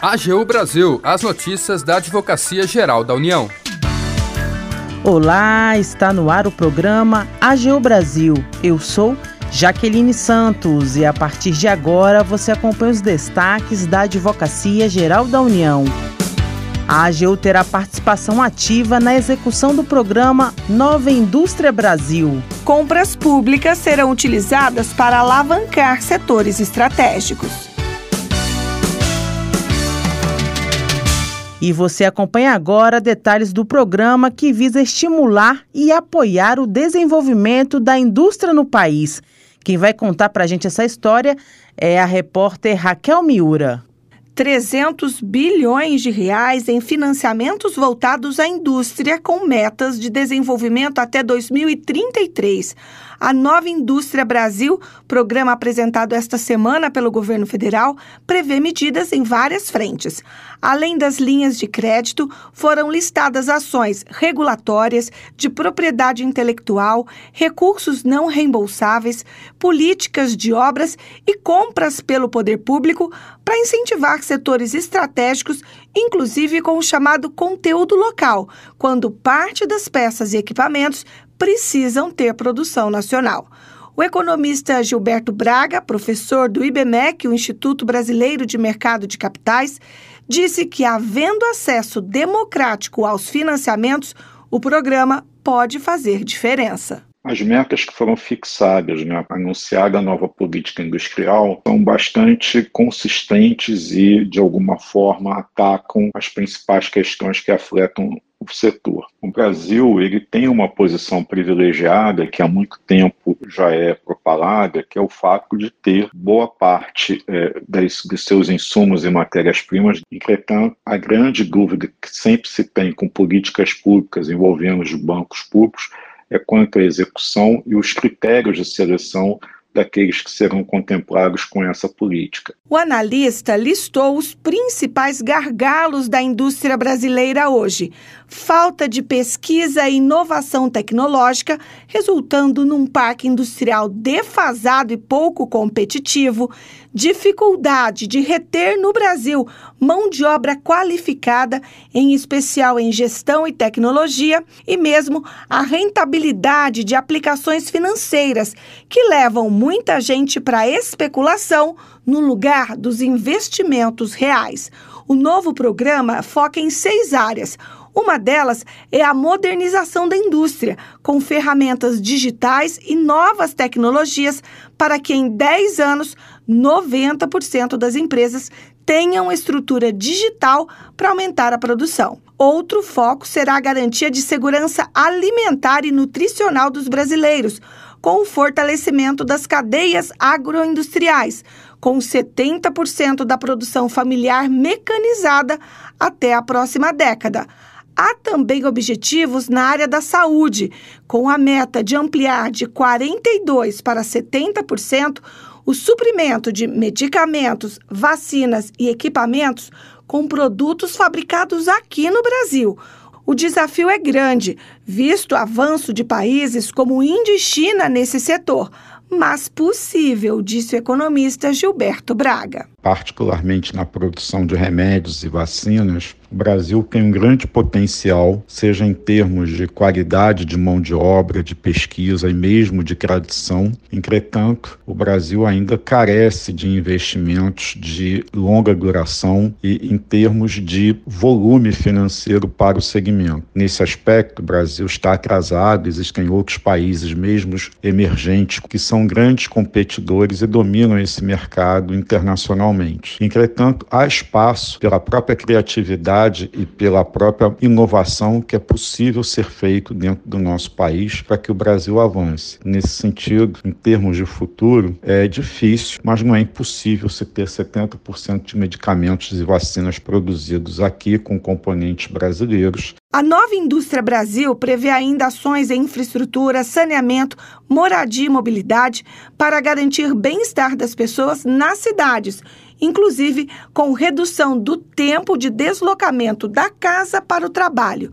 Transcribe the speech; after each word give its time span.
AGU 0.00 0.44
Brasil, 0.44 0.98
as 1.02 1.22
notícias 1.22 1.82
da 1.82 1.96
Advocacia 1.96 2.66
Geral 2.66 3.04
da 3.04 3.14
União. 3.14 3.50
Olá, 5.04 5.76
está 5.78 6.12
no 6.12 6.30
ar 6.30 6.46
o 6.46 6.50
programa 6.50 7.28
AGU 7.40 7.78
Brasil. 7.80 8.34
Eu 8.62 8.78
sou 8.78 9.16
Jaqueline 9.50 10.14
Santos 10.14 10.96
e 10.96 11.04
a 11.04 11.12
partir 11.12 11.52
de 11.52 11.68
agora 11.68 12.22
você 12.22 12.52
acompanha 12.52 12.92
os 12.92 13.00
destaques 13.00 13.86
da 13.86 14.00
Advocacia 14.00 14.88
Geral 14.88 15.26
da 15.26 15.40
União. 15.40 15.84
A 16.88 17.04
AGU 17.04 17.36
terá 17.36 17.62
participação 17.62 18.42
ativa 18.42 18.98
na 18.98 19.14
execução 19.14 19.74
do 19.74 19.84
programa 19.84 20.52
Nova 20.68 21.10
Indústria 21.10 21.70
Brasil. 21.70 22.42
Compras 22.64 23.14
públicas 23.14 23.78
serão 23.78 24.10
utilizadas 24.10 24.92
para 24.92 25.18
alavancar 25.20 26.02
setores 26.02 26.58
estratégicos. 26.58 27.69
E 31.60 31.74
você 31.74 32.06
acompanha 32.06 32.52
agora 32.52 33.02
detalhes 33.02 33.52
do 33.52 33.66
programa 33.66 34.30
que 34.30 34.50
visa 34.50 34.80
estimular 34.80 35.62
e 35.74 35.92
apoiar 35.92 36.58
o 36.58 36.66
desenvolvimento 36.66 37.78
da 37.78 37.98
indústria 37.98 38.54
no 38.54 38.64
país. 38.64 39.20
Quem 39.62 39.76
vai 39.76 39.92
contar 39.92 40.30
para 40.30 40.44
a 40.44 40.46
gente 40.46 40.66
essa 40.66 40.86
história 40.86 41.36
é 41.76 42.00
a 42.00 42.06
repórter 42.06 42.76
Raquel 42.76 43.22
Miura. 43.22 43.84
300 44.34 45.20
bilhões 45.20 46.00
de 46.02 46.10
reais 46.10 46.68
em 46.68 46.80
financiamentos 46.80 47.74
voltados 47.74 48.38
à 48.38 48.46
indústria 48.46 49.20
com 49.20 49.46
metas 49.46 49.98
de 49.98 50.08
desenvolvimento 50.08 50.98
até 50.98 51.22
2033. 51.22 52.74
A 53.20 53.34
Nova 53.34 53.68
Indústria 53.68 54.24
Brasil, 54.24 54.80
programa 55.06 55.52
apresentado 55.52 56.14
esta 56.14 56.38
semana 56.38 56.90
pelo 56.90 57.10
governo 57.10 57.46
federal, 57.46 57.94
prevê 58.26 58.58
medidas 58.58 59.12
em 59.12 59.22
várias 59.22 59.70
frentes. 59.70 60.22
Além 60.62 60.96
das 60.96 61.18
linhas 61.18 61.58
de 61.58 61.66
crédito, 61.66 62.30
foram 62.50 62.90
listadas 62.90 63.50
ações 63.50 64.06
regulatórias, 64.08 65.10
de 65.36 65.50
propriedade 65.50 66.24
intelectual, 66.24 67.06
recursos 67.30 68.04
não 68.04 68.26
reembolsáveis, 68.26 69.22
políticas 69.58 70.34
de 70.34 70.54
obras 70.54 70.96
e 71.26 71.36
compras 71.36 72.00
pelo 72.00 72.26
poder 72.26 72.58
público 72.58 73.12
para 73.44 73.58
incentivar 73.58 74.19
setores 74.24 74.74
estratégicos, 74.74 75.62
inclusive 75.96 76.60
com 76.60 76.78
o 76.78 76.82
chamado 76.82 77.30
conteúdo 77.30 77.94
local, 77.94 78.48
quando 78.78 79.10
parte 79.10 79.66
das 79.66 79.88
peças 79.88 80.32
e 80.32 80.38
equipamentos 80.38 81.04
precisam 81.38 82.10
ter 82.10 82.34
produção 82.34 82.90
nacional. 82.90 83.48
O 83.96 84.02
economista 84.02 84.82
Gilberto 84.82 85.32
Braga, 85.32 85.80
professor 85.82 86.48
do 86.48 86.64
IBMEC, 86.64 87.26
o 87.26 87.34
Instituto 87.34 87.84
Brasileiro 87.84 88.46
de 88.46 88.56
Mercado 88.56 89.06
de 89.06 89.18
Capitais, 89.18 89.80
disse 90.28 90.64
que, 90.64 90.84
havendo 90.84 91.44
acesso 91.46 92.00
democrático 92.00 93.04
aos 93.04 93.28
financiamentos, 93.28 94.14
o 94.50 94.60
programa 94.60 95.26
pode 95.42 95.78
fazer 95.78 96.24
diferença. 96.24 97.09
As 97.22 97.40
metas 97.40 97.84
que 97.84 97.92
foram 97.92 98.16
fixadas, 98.16 99.04
né, 99.04 99.24
anunciada 99.28 99.98
a 99.98 100.02
nova 100.02 100.26
política 100.26 100.82
industrial, 100.82 101.60
são 101.66 101.82
bastante 101.82 102.62
consistentes 102.72 103.92
e, 103.92 104.24
de 104.24 104.38
alguma 104.38 104.78
forma, 104.78 105.38
atacam 105.38 106.10
as 106.14 106.28
principais 106.30 106.88
questões 106.88 107.40
que 107.40 107.50
afetam 107.50 108.18
o 108.40 108.50
setor. 108.50 109.06
O 109.20 109.30
Brasil 109.30 110.00
ele 110.00 110.18
tem 110.18 110.48
uma 110.48 110.66
posição 110.66 111.22
privilegiada 111.22 112.26
que 112.26 112.40
há 112.40 112.48
muito 112.48 112.80
tempo 112.86 113.36
já 113.46 113.70
é 113.70 113.92
propalada, 113.92 114.82
que 114.82 114.98
é 114.98 115.02
o 115.02 115.10
fato 115.10 115.58
de 115.58 115.70
ter 115.70 116.08
boa 116.14 116.48
parte 116.48 117.22
é, 117.28 117.60
das, 117.68 118.00
de 118.02 118.16
seus 118.16 118.48
insumos 118.48 119.04
e 119.04 119.10
matérias-primas. 119.10 120.00
Entretanto, 120.10 120.74
a 120.86 120.96
grande 120.96 121.44
dúvida 121.44 121.86
que 121.86 122.08
sempre 122.08 122.48
se 122.48 122.64
tem 122.64 122.92
com 122.92 123.06
políticas 123.06 123.74
públicas 123.74 124.30
envolvendo 124.30 124.82
os 124.82 124.94
bancos 124.94 125.42
públicos 125.42 125.90
é 126.30 126.38
quanto 126.38 126.78
à 126.78 126.82
execução 126.82 127.62
e 127.66 127.74
os 127.74 127.92
critérios 127.92 128.56
de 128.56 128.64
seleção 128.64 129.38
daqueles 129.74 130.20
que 130.20 130.30
serão 130.30 130.64
contemplados 130.64 131.44
com 131.44 131.64
essa 131.64 131.88
política. 131.88 132.54
O 132.68 132.76
analista 132.76 133.56
listou 133.56 134.16
os 134.16 134.34
principais 134.34 135.22
gargalos 135.22 136.08
da 136.08 136.20
indústria 136.20 136.76
brasileira 136.76 137.48
hoje: 137.48 137.92
falta 138.30 138.88
de 138.88 139.02
pesquisa 139.02 139.88
e 139.88 139.96
inovação 139.96 140.70
tecnológica, 140.70 141.58
resultando 141.88 142.64
num 142.64 142.86
parque 142.86 143.26
industrial 143.26 143.88
defasado 143.88 144.92
e 144.92 144.96
pouco 144.96 145.48
competitivo, 145.48 146.48
dificuldade 146.94 148.06
de 148.06 148.20
reter 148.20 148.80
no 148.80 148.92
Brasil 148.92 149.46
mão 149.80 150.08
de 150.08 150.24
obra 150.24 150.54
qualificada, 150.54 151.60
em 151.92 152.14
especial 152.14 152.78
em 152.78 152.92
gestão 152.92 153.46
e 153.46 153.52
tecnologia, 153.52 154.44
e 154.66 154.76
mesmo 154.76 155.24
a 155.48 155.62
rentabilidade 155.62 156.84
de 156.84 156.94
aplicações 156.94 157.68
financeiras 157.68 158.54
que 158.88 159.08
levam 159.08 159.50
muita 159.50 160.00
gente 160.00 160.38
para 160.38 160.68
especulação 160.68 161.74
no 162.06 162.20
lugar 162.20 162.76
dos 162.76 163.00
investimentos 163.00 164.12
reais. 164.12 164.70
O 165.10 165.16
novo 165.16 165.52
programa 165.52 166.22
foca 166.22 166.60
em 166.60 166.70
seis 166.70 167.12
áreas. 167.12 167.58
Uma 167.94 168.18
delas 168.18 168.64
é 168.92 169.02
a 169.02 169.12
modernização 169.12 170.08
da 170.08 170.16
indústria, 170.16 170.76
com 171.02 171.20
ferramentas 171.20 172.00
digitais 172.00 172.78
e 172.82 172.94
novas 172.94 173.52
tecnologias 173.52 174.42
para 174.78 174.98
que 174.98 175.12
em 175.12 175.28
10 175.28 175.80
anos 175.80 176.16
90% 176.48 177.76
das 177.76 177.96
empresas 177.96 178.50
tenham 178.86 179.30
estrutura 179.30 179.92
digital 179.92 180.68
para 180.96 181.10
aumentar 181.10 181.52
a 181.52 181.58
produção. 181.58 182.20
Outro 182.38 182.82
foco 182.82 183.26
será 183.26 183.56
a 183.56 183.60
garantia 183.60 184.10
de 184.10 184.22
segurança 184.22 184.88
alimentar 184.94 185.84
e 185.84 185.92
nutricional 185.92 186.70
dos 186.70 186.88
brasileiros, 186.88 187.60
com 188.00 188.22
o 188.22 188.24
fortalecimento 188.24 189.24
das 189.24 189.46
cadeias 189.46 190.10
agroindustriais, 190.18 191.44
com 191.78 191.98
70% 191.98 193.24
da 193.24 193.36
produção 193.36 193.88
familiar 193.88 194.48
mecanizada 194.48 195.58
até 195.98 196.34
a 196.34 196.42
próxima 196.42 196.92
década. 196.92 197.46
Há 197.96 198.14
também 198.14 198.64
objetivos 198.64 199.48
na 199.48 199.62
área 199.64 199.86
da 199.86 200.00
saúde, 200.00 200.70
com 201.06 201.28
a 201.28 201.36
meta 201.36 201.82
de 201.82 201.96
ampliar 201.96 202.50
de 202.50 202.66
42% 202.66 203.82
para 203.82 204.02
70% 204.02 205.18
o 205.66 205.74
suprimento 205.74 206.52
de 206.52 206.66
medicamentos, 206.66 207.78
vacinas 207.88 208.72
e 208.78 208.88
equipamentos 208.88 209.70
com 210.06 210.26
produtos 210.26 210.96
fabricados 210.96 211.68
aqui 211.68 212.10
no 212.10 212.22
Brasil. 212.22 212.78
O 213.26 213.34
desafio 213.34 213.88
é 213.88 213.98
grande, 213.98 214.56
visto 214.84 215.32
o 215.32 215.36
avanço 215.36 215.92
de 215.92 216.02
países 216.02 216.72
como 216.72 217.02
Índia 217.02 217.36
e 217.36 217.38
China 217.38 217.88
nesse 217.88 218.18
setor, 218.18 218.70
mas 219.10 219.48
possível, 219.48 220.40
disse 220.40 220.74
o 220.74 220.78
economista 220.78 221.52
Gilberto 221.52 222.14
Braga. 222.14 222.69
Particularmente 222.82 223.74
na 223.74 223.84
produção 223.84 224.46
de 224.46 224.54
remédios 224.54 225.22
e 225.22 225.28
vacinas, 225.28 226.14
o 226.30 226.34
Brasil 226.34 226.82
tem 226.88 227.02
um 227.02 227.10
grande 227.10 227.44
potencial, 227.44 228.42
seja 228.46 228.86
em 228.86 228.94
termos 228.94 229.50
de 229.50 229.66
qualidade 229.66 230.44
de 230.44 230.56
mão 230.56 230.80
de 230.80 230.94
obra, 230.94 231.42
de 231.42 231.56
pesquisa 231.56 232.30
e 232.30 232.34
mesmo 232.34 232.84
de 232.84 232.94
tradição. 232.94 233.72
Entretanto, 233.92 234.78
o 234.86 234.94
Brasil 234.94 235.44
ainda 235.44 235.76
carece 235.76 236.52
de 236.52 236.68
investimentos 236.68 237.74
de 237.76 238.24
longa 238.32 238.72
duração 238.72 239.52
e 239.62 239.92
em 239.92 239.98
termos 239.98 240.52
de 240.52 240.96
volume 241.04 241.72
financeiro 241.72 242.46
para 242.46 242.78
o 242.78 242.82
segmento. 242.82 243.42
Nesse 243.52 243.82
aspecto, 243.82 244.40
o 244.40 244.44
Brasil 244.44 244.86
está 244.86 245.14
atrasado, 245.14 245.88
existem 245.88 246.28
outros 246.28 246.58
países, 246.58 247.12
mesmo 247.12 247.56
emergentes, 247.82 248.60
que 248.60 248.78
são 248.78 249.04
grandes 249.04 249.48
competidores 249.48 250.42
e 250.42 250.46
dominam 250.46 250.98
esse 250.98 251.24
mercado 251.24 251.92
Entretanto, 253.20 253.86
há 253.90 254.06
espaço 254.06 254.78
pela 254.78 255.00
própria 255.00 255.36
criatividade 255.36 256.50
e 256.52 256.64
pela 256.66 257.04
própria 257.04 257.54
inovação 257.60 258.40
que 258.40 258.56
é 258.56 258.58
possível 258.58 259.22
ser 259.22 259.44
feito 259.44 259.92
dentro 259.94 260.28
do 260.28 260.38
nosso 260.38 260.70
país 260.72 261.22
para 261.22 261.38
que 261.38 261.50
o 261.50 261.54
Brasil 261.54 262.00
avance. 262.00 262.58
Nesse 262.64 262.88
sentido, 262.88 263.60
em 263.64 263.72
termos 263.72 264.16
de 264.16 264.24
futuro, 264.24 264.96
é 265.02 265.26
difícil, 265.26 266.00
mas 266.04 266.22
não 266.22 266.34
é 266.34 266.40
impossível 266.40 267.08
se 267.08 267.24
ter 267.24 267.46
70% 267.46 268.44
de 268.44 268.56
medicamentos 268.56 269.38
e 269.38 269.44
vacinas 269.44 269.98
produzidos 269.98 270.80
aqui 270.80 271.18
com 271.18 271.38
componentes 271.38 272.10
brasileiros 272.10 272.94
a 273.12 273.24
nova 273.24 273.56
Indústria 273.56 274.00
Brasil 274.00 274.54
prevê 274.54 274.88
ainda 274.88 275.26
ações 275.26 275.68
em 275.68 275.82
infraestrutura, 275.82 276.62
saneamento, 276.62 277.36
moradia 277.68 278.26
e 278.26 278.28
mobilidade 278.28 279.04
para 279.36 279.60
garantir 279.60 280.14
bem-estar 280.14 280.76
das 280.76 280.94
pessoas 280.94 281.44
nas 281.44 281.78
cidades 281.78 282.40
inclusive 282.80 283.48
com 283.74 283.92
redução 283.92 284.58
do 284.58 284.76
tempo 284.76 285.36
de 285.36 285.50
deslocamento 285.50 286.48
da 286.48 286.70
casa 286.70 287.20
para 287.20 287.44
o 287.44 287.50
trabalho. 287.50 288.10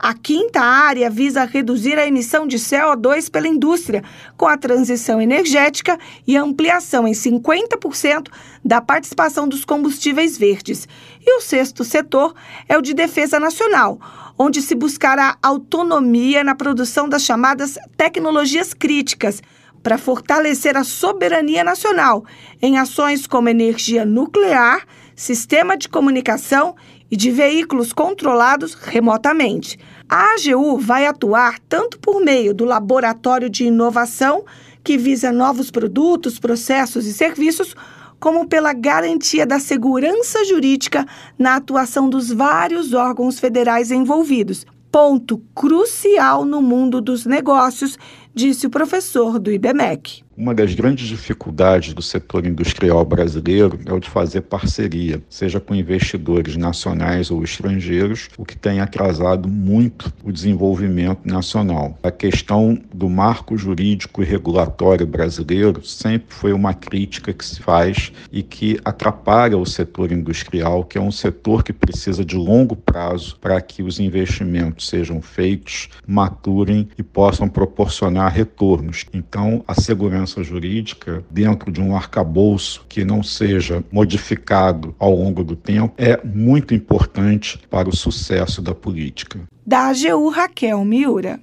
A 0.00 0.14
quinta 0.14 0.60
área 0.60 1.10
visa 1.10 1.44
reduzir 1.44 1.98
a 1.98 2.06
emissão 2.06 2.46
de 2.46 2.56
CO2 2.56 3.28
pela 3.28 3.48
indústria, 3.48 4.04
com 4.36 4.46
a 4.46 4.56
transição 4.56 5.20
energética 5.20 5.98
e 6.24 6.36
ampliação 6.36 7.08
em 7.08 7.12
50% 7.12 8.28
da 8.64 8.80
participação 8.80 9.48
dos 9.48 9.64
combustíveis 9.64 10.38
verdes. 10.38 10.86
E 11.20 11.36
o 11.36 11.40
sexto 11.40 11.82
setor 11.82 12.32
é 12.68 12.78
o 12.78 12.80
de 12.80 12.94
defesa 12.94 13.40
nacional, 13.40 13.98
onde 14.38 14.62
se 14.62 14.76
buscará 14.76 15.36
autonomia 15.42 16.44
na 16.44 16.54
produção 16.54 17.08
das 17.08 17.24
chamadas 17.24 17.76
tecnologias 17.96 18.72
críticas 18.72 19.42
para 19.82 19.98
fortalecer 19.98 20.76
a 20.76 20.84
soberania 20.84 21.64
nacional 21.64 22.24
em 22.62 22.78
ações 22.78 23.26
como 23.26 23.48
energia 23.48 24.04
nuclear, 24.04 24.86
sistema 25.16 25.76
de 25.76 25.88
comunicação 25.88 26.76
e 27.10 27.16
de 27.16 27.30
veículos 27.30 27.92
controlados 27.92 28.74
remotamente. 28.74 29.78
A 30.08 30.34
AGU 30.34 30.78
vai 30.78 31.06
atuar 31.06 31.58
tanto 31.68 31.98
por 31.98 32.20
meio 32.20 32.54
do 32.54 32.64
Laboratório 32.64 33.48
de 33.48 33.64
Inovação, 33.64 34.44
que 34.82 34.96
visa 34.96 35.32
novos 35.32 35.70
produtos, 35.70 36.38
processos 36.38 37.06
e 37.06 37.12
serviços, 37.12 37.74
como 38.20 38.48
pela 38.48 38.72
garantia 38.72 39.46
da 39.46 39.58
segurança 39.58 40.44
jurídica 40.44 41.06
na 41.38 41.56
atuação 41.56 42.08
dos 42.08 42.32
vários 42.32 42.92
órgãos 42.92 43.38
federais 43.38 43.90
envolvidos. 43.90 44.66
Ponto 44.90 45.38
crucial 45.54 46.44
no 46.44 46.62
mundo 46.62 47.00
dos 47.00 47.26
negócios, 47.26 47.98
disse 48.34 48.66
o 48.66 48.70
professor 48.70 49.38
do 49.38 49.52
IBMEC. 49.52 50.27
Uma 50.38 50.54
das 50.54 50.72
grandes 50.72 51.08
dificuldades 51.08 51.92
do 51.92 52.00
setor 52.00 52.46
industrial 52.46 53.04
brasileiro 53.04 53.76
é 53.84 53.92
o 53.92 53.98
de 53.98 54.08
fazer 54.08 54.42
parceria, 54.42 55.20
seja 55.28 55.58
com 55.58 55.74
investidores 55.74 56.56
nacionais 56.56 57.28
ou 57.28 57.42
estrangeiros, 57.42 58.28
o 58.38 58.44
que 58.44 58.56
tem 58.56 58.78
atrasado 58.78 59.48
muito 59.48 60.12
o 60.22 60.30
desenvolvimento 60.30 61.26
nacional. 61.26 61.98
A 62.04 62.12
questão 62.12 62.80
do 62.94 63.10
marco 63.10 63.58
jurídico 63.58 64.22
e 64.22 64.24
regulatório 64.24 65.04
brasileiro 65.08 65.84
sempre 65.84 66.32
foi 66.32 66.52
uma 66.52 66.72
crítica 66.72 67.32
que 67.32 67.44
se 67.44 67.60
faz 67.60 68.12
e 68.30 68.40
que 68.40 68.78
atrapalha 68.84 69.58
o 69.58 69.66
setor 69.66 70.12
industrial, 70.12 70.84
que 70.84 70.98
é 70.98 71.00
um 71.00 71.10
setor 71.10 71.64
que 71.64 71.72
precisa 71.72 72.24
de 72.24 72.36
longo 72.36 72.76
prazo 72.76 73.36
para 73.40 73.60
que 73.60 73.82
os 73.82 73.98
investimentos 73.98 74.88
sejam 74.88 75.20
feitos, 75.20 75.88
maturem 76.06 76.88
e 76.96 77.02
possam 77.02 77.48
proporcionar 77.48 78.32
retornos. 78.32 79.04
Então, 79.12 79.64
a 79.66 79.74
segurança 79.74 80.27
segurança 80.28 80.44
jurídica 80.44 81.24
dentro 81.30 81.72
de 81.72 81.80
um 81.80 81.96
arcabouço 81.96 82.84
que 82.88 83.04
não 83.04 83.22
seja 83.22 83.82
modificado 83.90 84.94
ao 84.98 85.14
longo 85.14 85.42
do 85.42 85.56
tempo 85.56 85.94
é 85.96 86.20
muito 86.22 86.74
importante 86.74 87.58
para 87.70 87.88
o 87.88 87.96
sucesso 87.96 88.60
da 88.60 88.74
política. 88.74 89.40
Da 89.66 89.88
AGU 89.88 90.28
Raquel 90.28 90.84
Miura. 90.84 91.40